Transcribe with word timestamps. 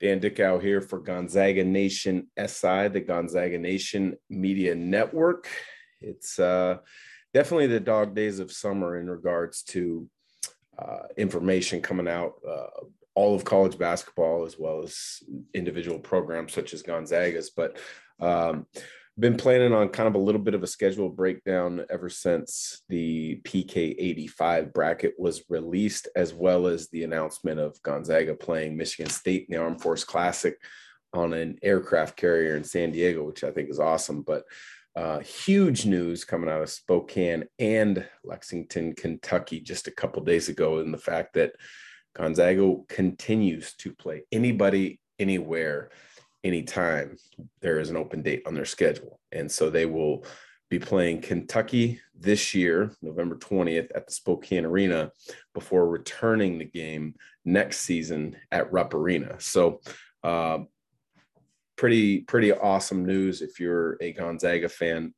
Dan 0.00 0.20
Dickau 0.20 0.58
here 0.58 0.80
for 0.80 0.98
Gonzaga 1.00 1.64
Nation 1.64 2.28
SI, 2.38 2.88
the 2.88 3.04
Gonzaga 3.06 3.58
Nation 3.58 4.16
Media 4.30 4.74
Network. 4.74 5.48
It's 6.00 6.38
uh, 6.38 6.78
definitely 7.34 7.66
the 7.66 7.80
dog 7.80 8.14
days 8.14 8.38
of 8.38 8.52
summer 8.52 8.98
in 9.00 9.10
regards 9.10 9.62
to 9.64 10.08
uh, 10.78 11.08
information 11.16 11.82
coming 11.82 12.06
out, 12.06 12.34
uh, 12.48 12.84
all 13.14 13.34
of 13.34 13.44
college 13.44 13.76
basketball, 13.76 14.46
as 14.46 14.56
well 14.56 14.82
as 14.82 15.20
individual 15.52 15.98
programs 15.98 16.52
such 16.52 16.72
as 16.72 16.82
Gonzaga's. 16.82 17.50
But 17.50 17.78
um, 18.20 18.66
been 19.18 19.36
planning 19.36 19.72
on 19.72 19.88
kind 19.88 20.08
of 20.08 20.14
a 20.14 20.18
little 20.18 20.40
bit 20.40 20.54
of 20.54 20.62
a 20.62 20.66
schedule 20.66 21.08
breakdown 21.08 21.84
ever 21.90 22.08
since 22.08 22.82
the 22.88 23.40
PK 23.42 23.96
85 23.98 24.72
bracket 24.72 25.14
was 25.18 25.42
released, 25.48 26.08
as 26.14 26.32
well 26.32 26.68
as 26.68 26.88
the 26.88 27.02
announcement 27.02 27.58
of 27.58 27.82
Gonzaga 27.82 28.34
playing 28.34 28.76
Michigan 28.76 29.10
State 29.10 29.46
in 29.48 29.56
the 29.56 29.62
Armed 29.62 29.80
Force 29.82 30.04
Classic 30.04 30.56
on 31.12 31.32
an 31.32 31.58
aircraft 31.62 32.16
carrier 32.16 32.56
in 32.56 32.62
San 32.62 32.92
Diego, 32.92 33.24
which 33.24 33.42
I 33.42 33.50
think 33.50 33.70
is 33.70 33.80
awesome. 33.80 34.22
But 34.22 34.44
uh, 34.94 35.18
huge 35.18 35.84
news 35.84 36.24
coming 36.24 36.48
out 36.48 36.62
of 36.62 36.70
Spokane 36.70 37.44
and 37.58 38.06
Lexington, 38.22 38.94
Kentucky, 38.94 39.60
just 39.60 39.88
a 39.88 39.92
couple 39.92 40.22
days 40.22 40.48
ago, 40.48 40.78
in 40.78 40.92
the 40.92 40.98
fact 40.98 41.34
that 41.34 41.54
Gonzaga 42.14 42.74
continues 42.88 43.74
to 43.74 43.92
play 43.92 44.22
anybody, 44.30 45.00
anywhere 45.18 45.90
anytime 46.44 47.16
there 47.60 47.78
is 47.78 47.90
an 47.90 47.96
open 47.96 48.22
date 48.22 48.42
on 48.46 48.54
their 48.54 48.64
schedule. 48.64 49.20
And 49.32 49.50
so 49.50 49.70
they 49.70 49.86
will 49.86 50.24
be 50.70 50.78
playing 50.78 51.22
Kentucky 51.22 52.00
this 52.14 52.54
year, 52.54 52.92
November 53.00 53.36
20th, 53.36 53.90
at 53.94 54.06
the 54.06 54.12
Spokane 54.12 54.64
Arena 54.64 55.10
before 55.54 55.88
returning 55.88 56.58
the 56.58 56.64
game 56.64 57.14
next 57.44 57.80
season 57.80 58.36
at 58.52 58.70
Rupp 58.70 58.94
Arena. 58.94 59.36
So, 59.38 59.80
uh, 60.22 60.58
pretty, 61.76 62.20
pretty 62.20 62.52
awesome 62.52 63.06
news 63.06 63.40
if 63.40 63.58
you're 63.58 63.96
a 64.00 64.12
Gonzaga 64.12 64.68
fan. 64.68 65.14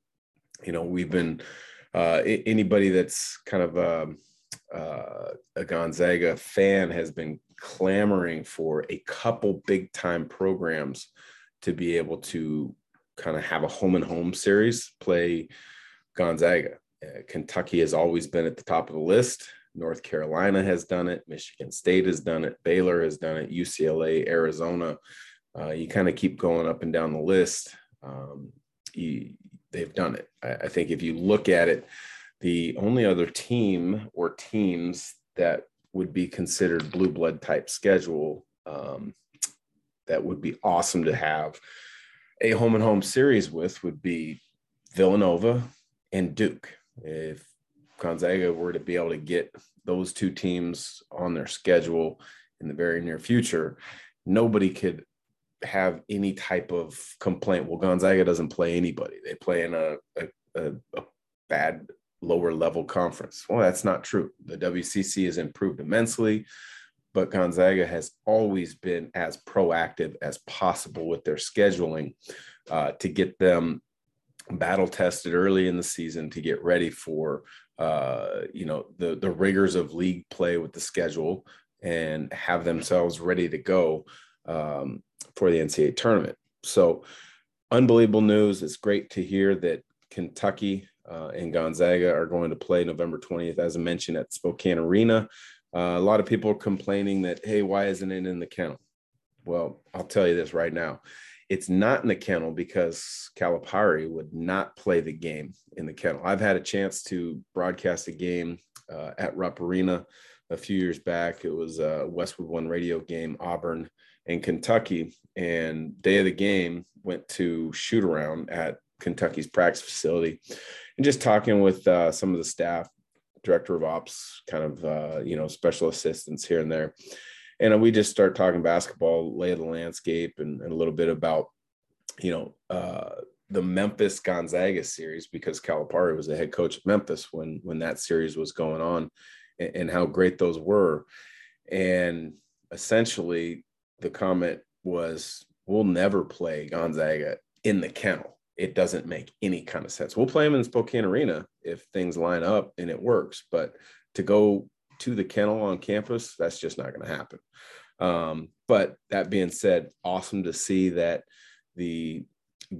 You 0.63 0.73
know, 0.73 0.85
we've 0.85 1.11
been, 1.11 1.41
uh, 1.95 2.23
anybody 2.25 2.91
that's 2.91 3.39
kind 3.47 3.63
of 3.63 3.79
um, 3.79 4.19
uh, 4.73 5.31
a 5.57 5.65
Gonzaga 5.65 6.37
fan 6.37 6.91
has 6.91 7.11
been 7.11 7.41
clamoring 7.61 8.45
for 8.45 8.85
a 8.89 8.99
couple 9.07 9.63
big 9.67 9.93
time 9.93 10.27
programs 10.27 11.09
to 11.63 11.73
be 11.73 11.99
able 11.99 12.19
to 12.19 12.75
kind 13.17 13.37
of 13.37 13.45
have 13.45 13.63
a 13.63 13.69
home 13.69 13.95
and 13.95 14.05
home 14.05 14.33
series 14.33 14.93
play 14.99 15.49
Gonzaga. 16.17 16.79
Uh, 17.05 17.21
Kentucky 17.29 17.81
has 17.81 17.95
always 17.95 18.27
been 18.27 18.47
at 18.47 18.57
the 18.57 18.65
top 18.65 18.89
of 18.89 18.95
the 18.95 19.01
list. 19.01 19.49
North 19.75 20.03
Carolina 20.03 20.63
has 20.63 20.85
done 20.85 21.09
it. 21.09 21.23
Michigan 21.29 21.71
State 21.71 22.07
has 22.07 22.21
done 22.21 22.45
it. 22.45 22.57
Baylor 22.65 23.03
has 23.03 23.19
done 23.19 23.37
it. 23.37 23.51
UCLA, 23.51 24.27
Arizona. 24.27 24.97
Uh, 25.59 25.71
you 25.71 25.87
kind 25.87 26.09
of 26.09 26.17
keep 26.17 26.39
going 26.39 26.69
up 26.69 26.83
and 26.83 26.93
down 26.93 27.13
the 27.13 27.21
list. 27.21 27.75
Um, 28.03 28.53
you, 28.95 29.35
they've 29.71 29.95
done 29.95 30.17
it. 30.17 30.29
I, 30.43 30.53
I 30.55 30.69
think 30.69 30.91
if 30.91 31.03
you 31.03 31.15
look 31.17 31.49
at 31.49 31.69
it, 31.69 31.87
the 32.41 32.77
only 32.79 33.05
other 33.05 33.27
team 33.27 34.09
or 34.13 34.31
teams 34.31 35.15
that 35.37 35.65
would 35.93 36.13
be 36.13 36.29
considered 36.29 36.91
blue 36.91 37.09
blood 37.11 37.43
type 37.43 37.69
schedule 37.69 38.47
um, 38.67 39.15
that 40.07 40.25
would 40.25 40.41
be 40.41 40.57
awesome 40.63 41.05
to 41.05 41.15
have 41.15 41.61
a 42.41 42.53
home 42.53 42.75
and 42.75 42.83
home 42.83 43.03
series 43.03 43.51
with 43.51 43.83
would 43.83 44.03
be 44.03 44.41
Villanova 44.95 45.63
and 46.13 46.35
Duke. 46.35 46.69
If 47.03 47.47
Gonzaga 47.99 48.53
were 48.53 48.73
to 48.73 48.81
be 48.81 48.97
able 48.97 49.11
to 49.11 49.19
get 49.19 49.55
those 49.85 50.13
two 50.13 50.31
teams 50.31 51.03
on 51.11 51.35
their 51.35 51.47
schedule 51.47 52.21
in 52.61 52.69
the 52.69 52.75
very 52.75 53.01
near 53.01 53.19
future, 53.19 53.79
nobody 54.27 54.71
could 54.71 55.05
have 55.63 56.01
any 56.09 56.33
type 56.33 56.73
of 56.73 56.99
complaint. 57.21 57.67
Well, 57.67 57.79
Gonzaga 57.79 58.25
doesn't 58.25 58.49
play 58.49 58.77
anybody. 58.77 59.17
They 59.25 59.35
play 59.35 59.65
in 59.65 59.75
a, 59.75 59.97
a, 60.17 60.29
a, 60.55 60.73
a 60.97 61.03
bad 61.49 61.87
lower 62.23 62.53
level 62.53 62.85
conference. 62.85 63.45
Well, 63.49 63.61
that's 63.61 63.85
not 63.85 64.05
true. 64.05 64.31
The 64.45 64.59
WCC 64.59 65.27
has 65.27 65.39
improved 65.39 65.81
immensely, 65.81 66.47
but 67.15 67.31
Gonzaga 67.31 67.87
has 67.87 68.13
always 68.25 68.75
been 68.75 69.11
as 69.15 69.37
proactive 69.39 70.15
as 70.23 70.39
possible 70.39 71.09
with 71.09 71.25
their 71.25 71.37
scheduling 71.37 72.15
uh, 72.71 72.93
to 72.93 73.09
get 73.09 73.39
them 73.39 73.83
battle 74.51 74.89
tested 74.89 75.35
early 75.35 75.69
in 75.69 75.77
the 75.77 75.83
season 75.83 76.31
to 76.31 76.41
get 76.41 76.63
ready 76.65 76.91
for 76.91 77.45
uh, 77.79 78.43
you 78.53 78.67
know 78.67 78.87
the 78.99 79.17
the 79.17 79.31
rigors 79.31 79.75
of 79.75 79.95
league 79.95 80.29
play 80.29 80.59
with 80.59 80.73
the 80.73 80.81
schedule 80.81 81.47
and 81.83 82.33
have 82.33 82.65
themselves 82.65 83.21
ready 83.21 83.49
to 83.49 83.59
go 83.59 84.05
um, 84.47 85.03
for 85.35 85.51
the 85.51 85.59
NCAA 85.59 85.97
tournament. 85.97 86.37
So 86.63 87.05
unbelievable 87.71 88.21
news. 88.21 88.63
It's 88.63 88.77
great 88.77 89.11
to 89.11 89.23
hear 89.23 89.55
that 89.57 89.83
Kentucky 90.11 90.89
uh, 91.11 91.29
and 91.29 91.53
Gonzaga 91.53 92.15
are 92.15 92.27
going 92.27 92.51
to 92.51 92.57
play 92.57 92.85
November 92.85 93.19
20th, 93.19 93.59
as 93.59 93.77
I 93.77 93.81
mentioned, 93.81 94.17
at 94.17 94.33
Spokane 94.33 94.79
Arena. 94.79 95.29
Uh, 95.75 95.97
a 95.97 96.01
lot 96.01 96.21
of 96.21 96.27
people 96.27 96.51
are 96.51 96.55
complaining 96.55 97.23
that, 97.23 97.41
hey, 97.45 97.63
why 97.63 97.87
isn't 97.87 98.13
it 98.13 98.27
in 98.27 98.39
the 98.39 98.47
kennel? 98.47 98.81
Well, 99.45 99.81
I'll 99.93 100.05
tell 100.05 100.29
you 100.29 100.37
this 100.37 100.55
right 100.55 100.73
now. 100.73 101.01
It's 101.49 101.69
not 101.69 102.03
in 102.03 102.09
the 102.09 102.15
kennel 102.15 102.53
because 102.53 103.31
Calipari 103.37 104.09
would 104.09 104.33
not 104.33 104.77
play 104.77 105.01
the 105.01 105.13
game 105.13 105.53
in 105.77 105.87
the 105.87 105.93
kennel. 105.93 106.23
I've 106.25 106.41
had 106.41 106.57
a 106.57 106.61
chance 106.61 107.03
to 107.05 107.41
broadcast 107.55 108.07
a 108.07 108.13
game 108.13 108.59
uh, 108.93 109.13
at 109.19 109.37
Rupp 109.37 109.61
Arena 109.61 110.07
a 110.51 110.57
few 110.57 110.79
years 110.79 110.99
back. 110.99 111.45
It 111.45 111.51
was 111.51 111.81
a 111.81 112.07
Westwood 112.09 112.49
One 112.49 112.69
radio 112.69 113.01
game, 113.01 113.37
Auburn 113.41 113.89
and 114.27 114.43
Kentucky. 114.43 115.17
And 115.37 116.01
day 116.01 116.19
of 116.19 116.25
the 116.25 116.33
game 116.33 116.87
went 117.03 117.27
to 117.31 117.73
shoot 117.73 118.05
around 118.05 118.51
at 118.51 118.77
Kentucky's 119.01 119.49
practice 119.49 119.83
facility 119.83 120.41
and 120.97 121.05
just 121.05 121.23
talking 121.23 121.61
with 121.61 121.89
uh, 121.89 122.13
some 122.13 122.33
of 122.33 122.39
the 122.39 122.45
staff, 122.45 122.87
director 123.43 123.75
of 123.75 123.83
ops, 123.83 124.43
kind 124.51 124.65
of, 124.65 124.85
uh, 124.85 125.21
you 125.25 125.35
know, 125.35 125.49
special 125.49 125.89
assistants 125.89 126.45
here 126.45 126.61
and 126.61 126.71
there. 126.71 126.95
And 127.59 127.81
we 127.81 127.91
just 127.91 128.11
start 128.11 128.35
talking 128.35 128.63
basketball, 128.63 129.37
lay 129.37 129.53
of 129.53 129.59
the 129.59 129.65
landscape, 129.65 130.35
and, 130.39 130.61
and 130.61 130.73
a 130.73 130.75
little 130.75 130.93
bit 130.93 131.09
about, 131.09 131.47
you 132.21 132.33
know, 132.33 132.55
uh, 132.69 133.11
the 133.51 133.63
Memphis 133.63 134.21
Gonzaga 134.21 134.85
series 134.85 135.27
because 135.27 135.61
Calipari 135.61 136.17
was 136.17 136.27
the 136.27 136.37
head 136.37 136.53
coach 136.53 136.77
of 136.77 136.87
Memphis 136.87 137.29
when 137.33 137.61
when 137.63 137.81
that 137.81 137.99
series 137.99 138.37
was 138.37 138.53
going 138.53 138.81
on, 138.81 139.11
and, 139.59 139.77
and 139.77 139.91
how 139.91 140.07
great 140.07 140.39
those 140.39 140.59
were. 140.59 141.05
And 141.71 142.35
essentially, 142.73 143.65
the 144.01 144.11
comment 144.11 144.61
was, 144.85 145.45
"We'll 145.67 145.85
never 145.85 146.25
play 146.25 146.69
Gonzaga 146.69 147.39
in 147.65 147.81
the 147.81 147.89
kennel." 147.89 148.39
It 148.61 148.75
doesn't 148.75 149.07
make 149.07 149.33
any 149.41 149.63
kind 149.63 149.87
of 149.87 149.91
sense. 149.91 150.15
We'll 150.15 150.27
play 150.27 150.45
them 150.45 150.55
in 150.55 150.65
Spokane 150.65 151.07
Arena 151.07 151.47
if 151.63 151.83
things 151.95 152.19
line 152.19 152.43
up 152.43 152.73
and 152.77 152.91
it 152.91 153.01
works, 153.01 153.45
but 153.51 153.75
to 154.17 154.23
go 154.23 154.69
to 154.99 155.15
the 155.15 155.25
kennel 155.25 155.63
on 155.63 155.79
campus, 155.79 156.35
that's 156.39 156.61
just 156.61 156.77
not 156.77 156.93
going 156.93 157.09
to 157.09 157.17
happen. 157.17 157.39
Um, 158.01 158.49
but 158.69 158.97
that 159.09 159.31
being 159.31 159.51
said, 159.51 159.89
awesome 160.05 160.43
to 160.43 160.53
see 160.53 160.91
that 160.91 161.25
the 161.75 162.25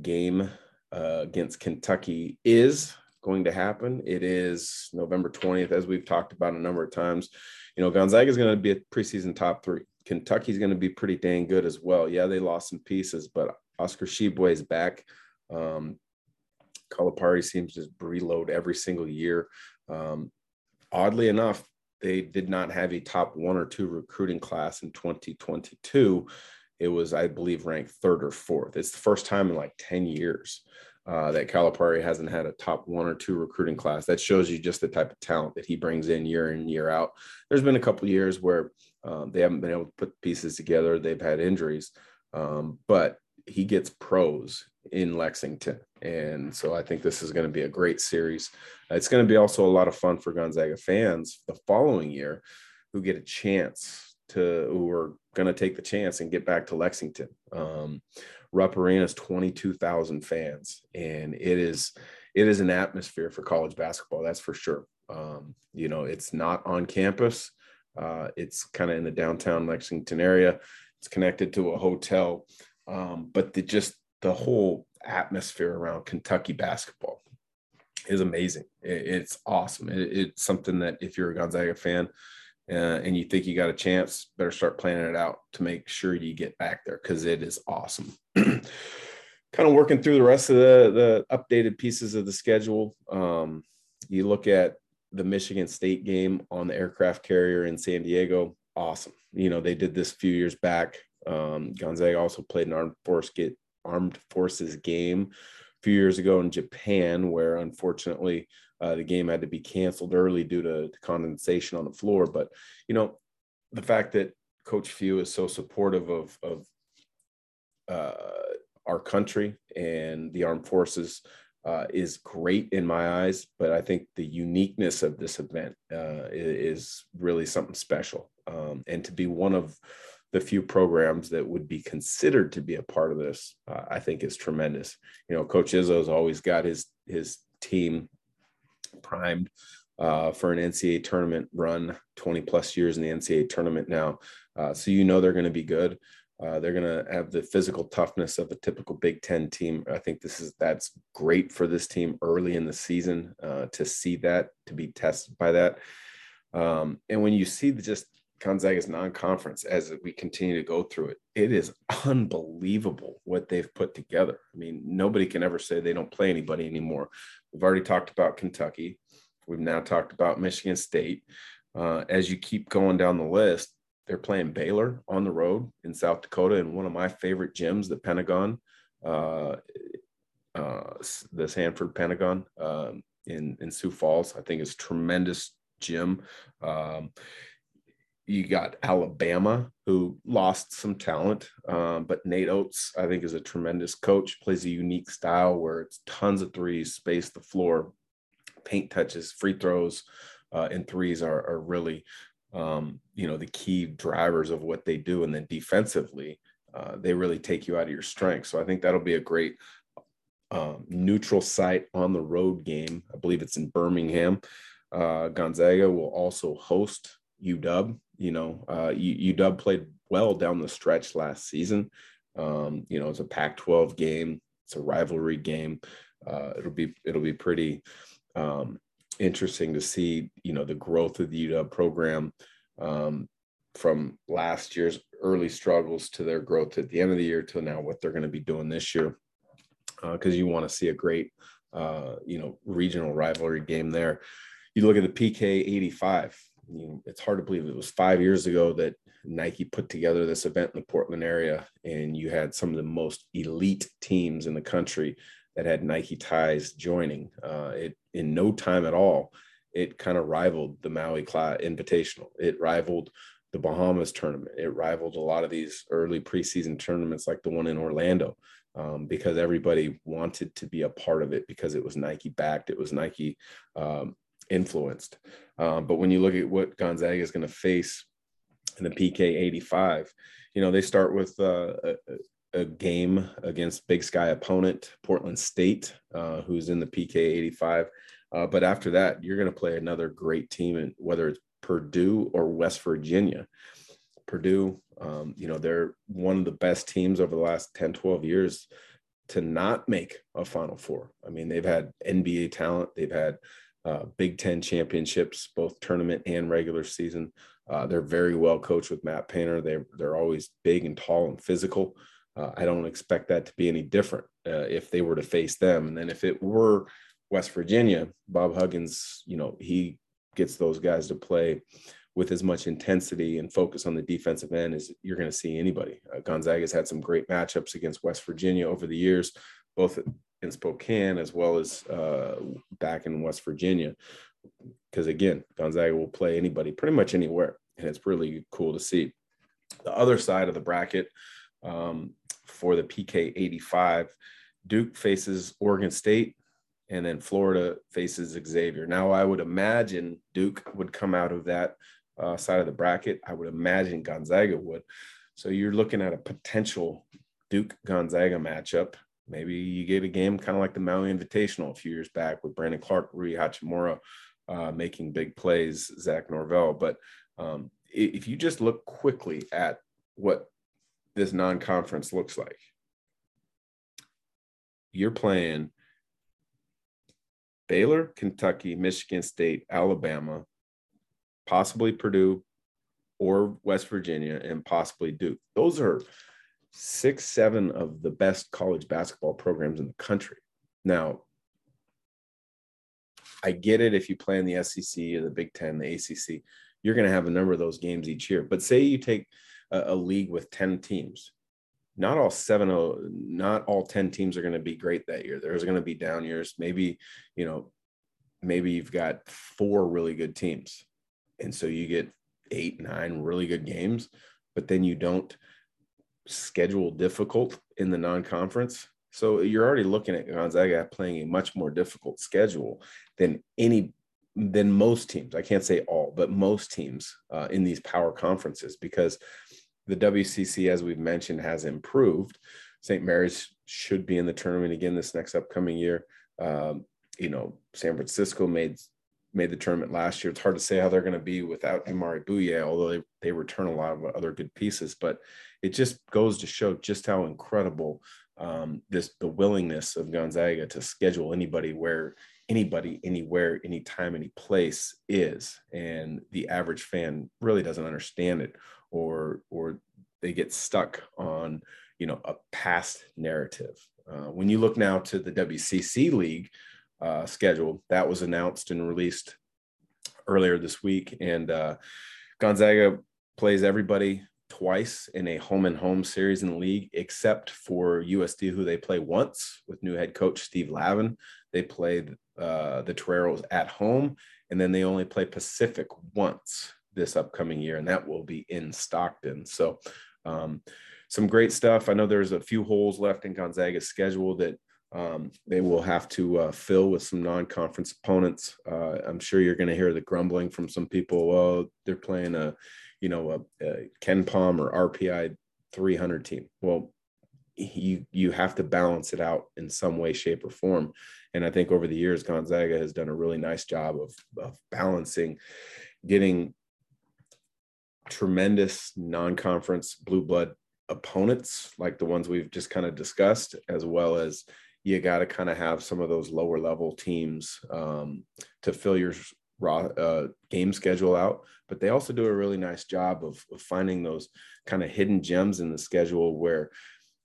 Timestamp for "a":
6.53-6.61, 8.73-8.81, 22.93-23.01, 32.47-32.53, 37.77-37.81, 47.63-47.69, 49.65-49.69, 53.17-53.21, 71.71-71.79, 81.31-81.35, 83.71-83.75, 100.13-100.17, 105.33-105.83, 132.77-132.83, 148.51-148.55, 193.35-193.41, 194.65-194.71, 209.15-209.21, 223.21-223.25, 224.77-224.81, 240.89-240.95, 265.17-265.21, 270.83-270.89, 281.85-281.95, 282.53-282.65, 300.35-300.45, 356.13-356.19, 360.03-360.09, 361.71-361.75, 397.27-397.31, 399.71-399.93, 399.93-399.95, 421.23-421.27, 443.69-443.75, 462.25-462.35, 475.29-475.39, 492.33-492.41, 502.35-502.55, 503.61-503.89, 504.07-504.23, 513.09-513.15, 532.27-532.33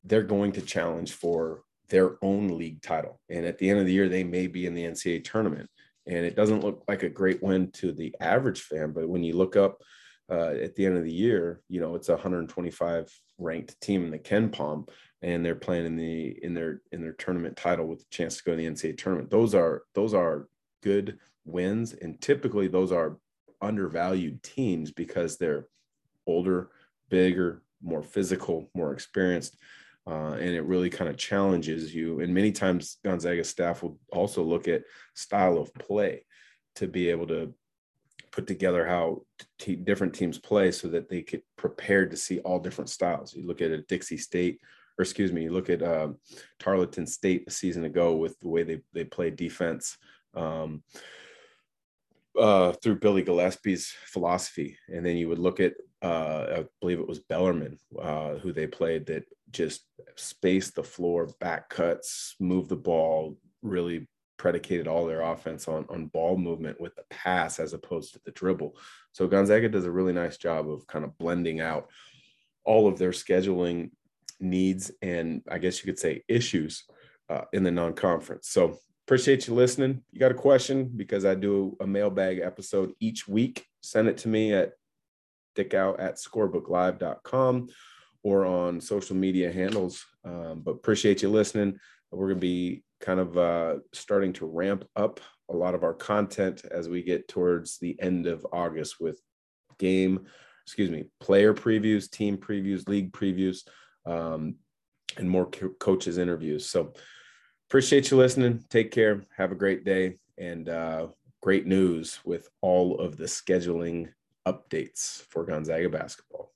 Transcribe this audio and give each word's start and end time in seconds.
they're 0.03 0.23
going 0.23 0.51
to 0.53 0.61
challenge 0.61 1.13
for 1.13 1.63
their 1.89 2.17
own 2.23 2.57
league 2.57 2.81
title. 2.81 3.19
And 3.29 3.45
at 3.45 3.57
the 3.57 3.69
end 3.69 3.79
of 3.79 3.85
the 3.85 3.93
year, 3.93 4.09
they 4.09 4.23
may 4.23 4.47
be 4.47 4.65
in 4.65 4.73
the 4.73 4.83
NCAA 4.83 5.23
tournament. 5.23 5.69
And 6.07 6.25
it 6.25 6.35
doesn't 6.35 6.63
look 6.63 6.83
like 6.87 7.03
a 7.03 7.09
great 7.09 7.41
win 7.41 7.71
to 7.73 7.91
the 7.91 8.15
average 8.19 8.61
fan, 8.61 8.91
but 8.91 9.09
when 9.09 9.23
you 9.23 9.35
look 9.35 9.55
up 9.55 9.81
uh, 10.29 10.53
at 10.61 10.75
the 10.75 10.85
end 10.85 10.97
of 10.97 11.03
the 11.03 11.13
year, 11.13 11.61
you 11.67 11.79
know 11.79 11.95
it's 11.95 12.09
a 12.09 12.13
125 12.13 13.11
ranked 13.37 13.79
team 13.81 14.05
in 14.05 14.11
the 14.11 14.19
KenPom, 14.19 14.87
and 15.21 15.45
they're 15.45 15.55
playing 15.55 15.85
in 15.85 15.95
the 15.95 16.43
in 16.43 16.53
their 16.53 16.81
in 16.91 17.01
their 17.01 17.13
tournament 17.13 17.57
title 17.57 17.85
with 17.85 18.01
a 18.01 18.05
chance 18.09 18.37
to 18.37 18.43
go 18.43 18.51
to 18.51 18.57
the 18.57 18.67
NCAA 18.67 18.97
tournament. 18.97 19.29
Those 19.29 19.53
are 19.53 19.83
those 19.93 20.13
are 20.13 20.47
good 20.81 21.19
wins. 21.45 21.93
And 21.93 22.19
typically 22.19 22.67
those 22.67 22.91
are 22.91 23.17
undervalued 23.61 24.43
teams 24.43 24.91
because 24.91 25.37
they're 25.37 25.67
older, 26.27 26.69
bigger, 27.09 27.61
more 27.81 28.03
physical, 28.03 28.69
more 28.73 28.93
experienced. 28.93 29.57
Uh, 30.07 30.33
and 30.33 30.49
it 30.49 30.61
really 30.61 30.89
kind 30.89 31.09
of 31.09 31.17
challenges 31.17 31.93
you. 31.93 32.19
And 32.19 32.33
many 32.33 32.51
times 32.51 32.97
Gonzaga 33.03 33.43
staff 33.43 33.81
will 33.81 33.97
also 34.11 34.43
look 34.43 34.67
at 34.67 34.83
style 35.15 35.57
of 35.57 35.73
play 35.73 36.25
to 36.75 36.87
be 36.87 37.09
able 37.09 37.27
to 37.27 37.53
put 38.31 38.45
together 38.45 38.85
how 38.85 39.21
t- 39.57 39.75
different 39.75 40.13
teams 40.13 40.37
play 40.37 40.69
so 40.71 40.89
that 40.89 41.09
they 41.09 41.21
get 41.21 41.43
prepared 41.55 42.11
to 42.11 42.17
see 42.17 42.39
all 42.39 42.59
different 42.59 42.89
styles. 42.89 43.33
You 43.33 43.47
look 43.47 43.61
at 43.61 43.71
a 43.71 43.81
Dixie 43.83 44.17
State, 44.17 44.59
or 44.99 45.03
excuse 45.03 45.31
me, 45.31 45.43
you 45.43 45.51
look 45.51 45.69
at 45.69 45.81
um, 45.81 46.17
Tarleton 46.59 47.07
State 47.07 47.45
a 47.47 47.51
season 47.51 47.85
ago 47.85 48.15
with 48.15 48.39
the 48.41 48.49
way 48.49 48.63
they, 48.63 48.81
they 48.93 49.05
play 49.05 49.29
defense. 49.31 49.97
Um, 50.35 50.83
uh, 52.37 52.73
through 52.73 52.99
Billy 52.99 53.23
Gillispie's 53.23 53.93
philosophy, 54.07 54.77
and 54.87 55.05
then 55.05 55.17
you 55.17 55.29
would 55.29 55.39
look 55.39 55.59
at 55.59 55.73
uh, 56.01 56.59
I 56.59 56.65
believe 56.81 56.99
it 56.99 57.07
was 57.07 57.19
Bellarmine 57.19 57.79
uh, 57.99 58.35
who 58.35 58.53
they 58.53 58.67
played 58.67 59.07
that 59.07 59.23
just 59.51 59.85
spaced 60.15 60.75
the 60.75 60.83
floor, 60.83 61.29
back 61.39 61.69
cuts, 61.69 62.35
moved 62.39 62.69
the 62.69 62.75
ball, 62.75 63.37
really 63.61 64.07
predicated 64.37 64.87
all 64.87 65.05
their 65.05 65.21
offense 65.21 65.67
on 65.67 65.85
on 65.89 66.07
ball 66.07 66.37
movement 66.37 66.79
with 66.79 66.95
the 66.95 67.05
pass 67.09 67.59
as 67.59 67.73
opposed 67.73 68.13
to 68.13 68.19
the 68.25 68.31
dribble. 68.31 68.75
So 69.13 69.27
Gonzaga 69.27 69.69
does 69.69 69.85
a 69.85 69.91
really 69.91 70.13
nice 70.13 70.37
job 70.37 70.69
of 70.69 70.85
kind 70.87 71.05
of 71.05 71.17
blending 71.17 71.61
out 71.61 71.89
all 72.65 72.87
of 72.87 72.99
their 72.99 73.11
scheduling 73.11 73.91
needs 74.39 74.91
and 75.01 75.41
I 75.49 75.57
guess 75.59 75.79
you 75.79 75.91
could 75.91 75.99
say 75.99 76.23
issues 76.27 76.83
uh, 77.29 77.43
in 77.53 77.63
the 77.63 77.71
non-conference. 77.71 78.49
So 78.49 78.77
Appreciate 79.07 79.47
you 79.47 79.53
listening. 79.53 80.01
You 80.11 80.19
got 80.19 80.31
a 80.31 80.35
question 80.35 80.91
because 80.95 81.25
I 81.25 81.35
do 81.35 81.77
a 81.79 81.85
mailbag 81.85 82.39
episode 82.39 82.91
each 82.99 83.27
week. 83.27 83.67
Send 83.81 84.07
it 84.07 84.17
to 84.19 84.27
me 84.27 84.51
at 84.51 84.71
dickau 85.53 85.95
at 85.99 86.15
scorebooklive.com 86.15 87.67
or 88.23 88.45
on 88.47 88.81
social 88.81 89.15
media 89.15 89.51
handles. 89.51 90.03
Um, 90.23 90.61
but 90.65 90.71
appreciate 90.71 91.21
you 91.21 91.29
listening. 91.29 91.77
We're 92.11 92.29
going 92.29 92.37
to 92.37 92.41
be 92.41 92.83
kind 92.99 93.19
of 93.19 93.37
uh, 93.37 93.75
starting 93.93 94.33
to 94.33 94.47
ramp 94.47 94.85
up 94.95 95.19
a 95.51 95.55
lot 95.55 95.75
of 95.75 95.83
our 95.83 95.93
content 95.93 96.65
as 96.71 96.89
we 96.89 97.03
get 97.03 97.27
towards 97.27 97.77
the 97.77 97.95
end 98.01 98.25
of 98.25 98.43
August 98.51 98.99
with 98.99 99.21
game, 99.77 100.25
excuse 100.65 100.89
me, 100.89 101.05
player 101.19 101.53
previews, 101.53 102.09
team 102.09 102.37
previews, 102.37 102.89
league 102.89 103.11
previews, 103.11 103.67
um, 104.07 104.55
and 105.17 105.29
more 105.29 105.45
co- 105.45 105.75
coaches 105.79 106.17
interviews. 106.17 106.67
So 106.67 106.93
appreciate 107.69 108.11
you 108.11 108.17
listening. 108.17 108.63
Take 108.69 108.91
care. 108.91 109.21
Have 109.35 109.51
a 109.51 109.55
great 109.55 109.83
day 109.85 110.17
and 110.37 110.69
uh, 110.69 111.07
great 111.41 111.67
news 111.67 112.19
with 112.25 112.49
all 112.61 112.99
of 112.99 113.17
the 113.17 113.25
scheduling 113.25 114.09
updates 114.47 115.21
for 115.29 115.45
Gonzaga 115.45 115.89
basketball. 115.89 116.54